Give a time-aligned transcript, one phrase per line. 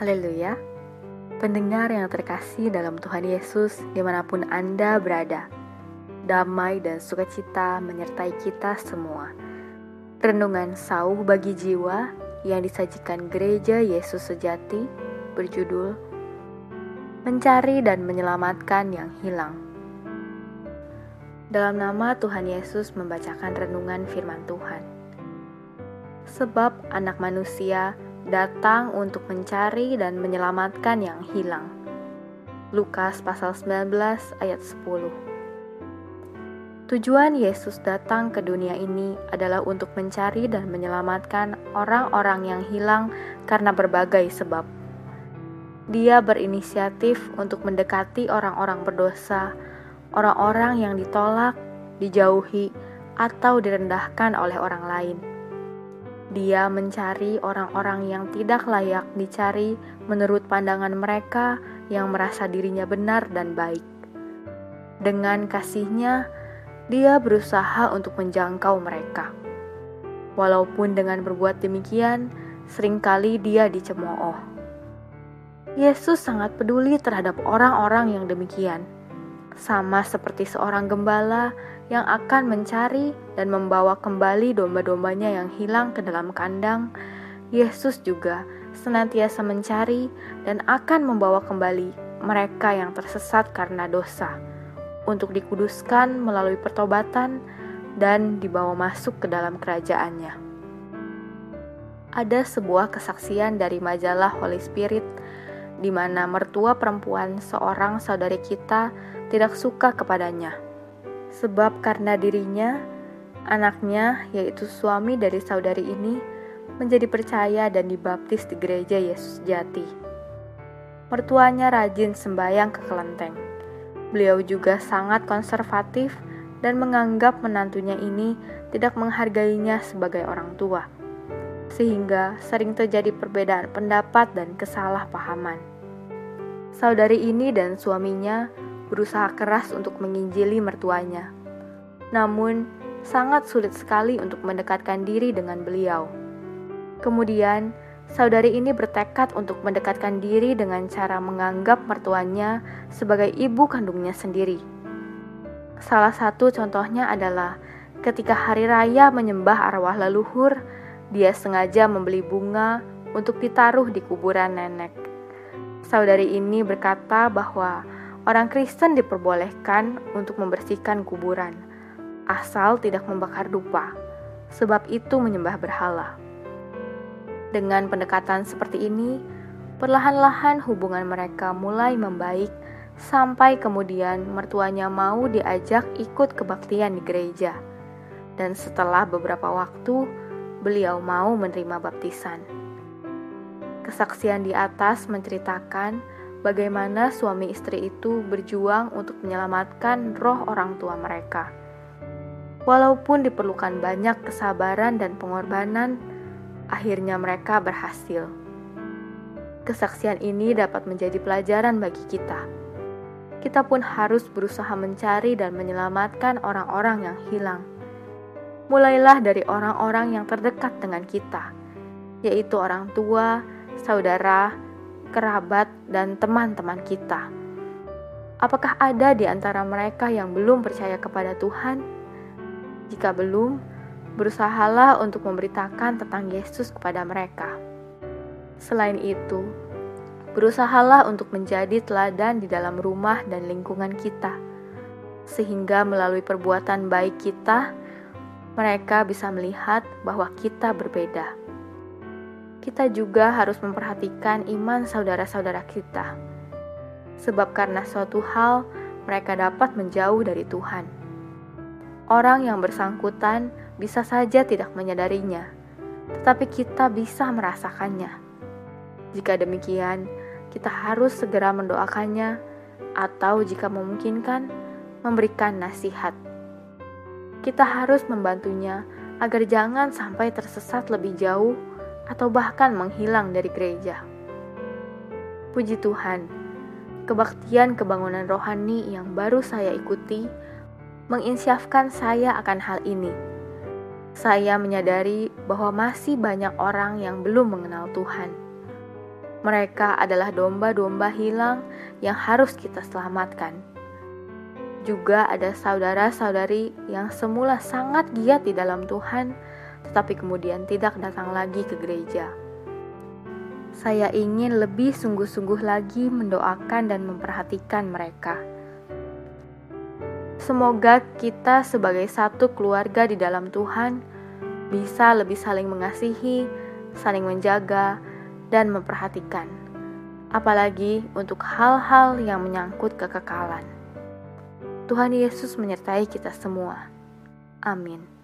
[0.00, 0.56] Haleluya.
[1.44, 5.44] Pendengar yang terkasih dalam Tuhan Yesus di mana pun Anda berada.
[6.24, 9.28] Damai dan sukacita menyertai kita semua.
[10.24, 12.16] Renungan sauh bagi jiwa
[12.48, 14.88] yang disajikan gereja Yesus sejati
[15.36, 15.92] berjudul
[17.28, 19.52] Mencari dan Menyelamatkan yang Hilang.
[21.52, 24.80] Dalam nama Tuhan Yesus membacakan renungan firman Tuhan.
[26.24, 27.92] Sebab anak manusia
[28.28, 31.72] datang untuk mencari dan menyelamatkan yang hilang.
[32.76, 33.88] Lukas pasal 19
[34.44, 35.08] ayat 10
[36.90, 43.14] Tujuan Yesus datang ke dunia ini adalah untuk mencari dan menyelamatkan orang-orang yang hilang
[43.46, 44.66] karena berbagai sebab.
[45.90, 49.54] Dia berinisiatif untuk mendekati orang-orang berdosa,
[50.14, 51.54] orang-orang yang ditolak,
[52.02, 52.74] dijauhi,
[53.18, 55.29] atau direndahkan oleh orang lain
[56.30, 59.74] dia mencari orang-orang yang tidak layak dicari
[60.06, 61.58] menurut pandangan mereka
[61.90, 63.82] yang merasa dirinya benar dan baik.
[65.02, 66.30] Dengan kasihnya,
[66.86, 69.34] dia berusaha untuk menjangkau mereka.
[70.38, 72.30] Walaupun dengan berbuat demikian,
[72.70, 74.38] sering kali dia dicemooh.
[75.74, 78.82] Yesus sangat peduli terhadap orang-orang yang demikian
[79.60, 81.52] sama seperti seorang gembala
[81.90, 86.94] yang akan mencari dan membawa kembali domba-dombanya yang hilang ke dalam kandang,
[87.50, 90.06] Yesus juga senantiasa mencari
[90.46, 91.90] dan akan membawa kembali
[92.22, 94.38] mereka yang tersesat karena dosa
[95.10, 97.42] untuk dikuduskan melalui pertobatan
[97.98, 100.30] dan dibawa masuk ke dalam kerajaannya.
[102.14, 105.02] Ada sebuah kesaksian dari majalah Holy Spirit
[105.82, 108.94] di mana mertua perempuan seorang saudari kita
[109.34, 110.69] tidak suka kepadanya.
[111.30, 112.78] Sebab karena dirinya,
[113.46, 116.18] anaknya, yaitu suami dari saudari ini,
[116.82, 119.86] menjadi percaya dan dibaptis di gereja Yesus Jati.
[121.10, 123.34] Mertuanya rajin sembahyang ke kelenteng.
[124.10, 126.14] Beliau juga sangat konservatif
[126.62, 128.34] dan menganggap menantunya ini
[128.70, 130.86] tidak menghargainya sebagai orang tua
[131.70, 135.56] sehingga sering terjadi perbedaan pendapat dan kesalahpahaman.
[136.74, 138.50] Saudari ini dan suaminya
[138.90, 141.30] berusaha keras untuk menginjili mertuanya,
[142.10, 142.66] namun
[143.06, 146.10] sangat sulit sekali untuk mendekatkan diri dengan beliau.
[147.00, 147.72] Kemudian,
[148.10, 152.60] saudari ini bertekad untuk mendekatkan diri dengan cara menganggap mertuanya
[152.92, 154.60] sebagai ibu kandungnya sendiri.
[155.80, 157.56] Salah satu contohnya adalah
[158.04, 160.60] ketika hari raya menyembah arwah leluhur
[161.08, 162.84] dia sengaja membeli bunga
[163.16, 164.92] untuk ditaruh di kuburan nenek.
[165.82, 167.82] Saudari ini berkata bahwa
[168.28, 171.56] orang Kristen diperbolehkan untuk membersihkan kuburan,
[172.28, 173.96] asal tidak membakar dupa,
[174.52, 176.18] sebab itu menyembah berhala.
[177.50, 179.18] Dengan pendekatan seperti ini,
[179.82, 182.52] perlahan-lahan hubungan mereka mulai membaik
[183.00, 187.56] sampai kemudian mertuanya mau diajak ikut kebaktian di gereja.
[188.36, 190.06] Dan setelah beberapa waktu,
[190.60, 192.44] beliau mau menerima baptisan.
[193.82, 195.98] Kesaksian di atas menceritakan
[196.40, 201.52] bagaimana suami istri itu berjuang untuk menyelamatkan roh orang tua mereka.
[202.68, 205.96] Walaupun diperlukan banyak kesabaran dan pengorbanan,
[206.68, 208.28] akhirnya mereka berhasil.
[209.64, 212.44] Kesaksian ini dapat menjadi pelajaran bagi kita.
[213.40, 217.64] Kita pun harus berusaha mencari dan menyelamatkan orang-orang yang hilang
[218.70, 221.50] mulailah dari orang-orang yang terdekat dengan kita,
[222.22, 223.42] yaitu orang tua,
[223.82, 224.54] saudara,
[225.10, 227.30] kerabat, dan teman-teman kita.
[228.40, 231.84] Apakah ada di antara mereka yang belum percaya kepada Tuhan?
[232.88, 233.60] Jika belum,
[234.16, 237.60] berusahalah untuk memberitakan tentang Yesus kepada mereka.
[238.56, 239.44] Selain itu,
[240.32, 244.36] berusahalah untuk menjadi teladan di dalam rumah dan lingkungan kita,
[245.26, 247.72] sehingga melalui perbuatan baik kita,
[248.58, 251.39] mereka bisa melihat bahwa kita berbeda.
[252.60, 256.12] Kita juga harus memperhatikan iman saudara-saudara kita,
[257.16, 258.68] sebab karena suatu hal
[259.08, 260.84] mereka dapat menjauh dari Tuhan.
[262.12, 263.48] Orang yang bersangkutan
[263.80, 265.48] bisa saja tidak menyadarinya,
[266.20, 268.12] tetapi kita bisa merasakannya.
[269.16, 270.04] Jika demikian,
[270.52, 272.36] kita harus segera mendoakannya,
[272.92, 274.50] atau jika memungkinkan,
[275.00, 276.12] memberikan nasihat
[277.40, 278.84] kita harus membantunya
[279.20, 281.56] agar jangan sampai tersesat lebih jauh
[282.10, 284.02] atau bahkan menghilang dari gereja.
[285.54, 286.26] Puji Tuhan,
[287.06, 290.26] kebaktian kebangunan rohani yang baru saya ikuti
[291.10, 293.10] menginsyafkan saya akan hal ini.
[294.14, 298.30] Saya menyadari bahwa masih banyak orang yang belum mengenal Tuhan.
[299.42, 301.66] Mereka adalah domba-domba hilang
[301.98, 303.56] yang harus kita selamatkan.
[304.86, 309.32] Juga ada saudara-saudari yang semula sangat giat di dalam Tuhan,
[309.90, 312.30] tetapi kemudian tidak datang lagi ke gereja.
[313.74, 318.38] Saya ingin lebih sungguh-sungguh lagi mendoakan dan memperhatikan mereka.
[320.38, 323.98] Semoga kita, sebagai satu keluarga di dalam Tuhan,
[324.70, 326.46] bisa lebih saling mengasihi,
[326.94, 327.98] saling menjaga,
[328.50, 329.46] dan memperhatikan,
[330.30, 333.66] apalagi untuk hal-hal yang menyangkut kekekalan.
[334.90, 336.90] Tuhan Yesus menyertai kita semua.
[337.62, 338.19] Amin.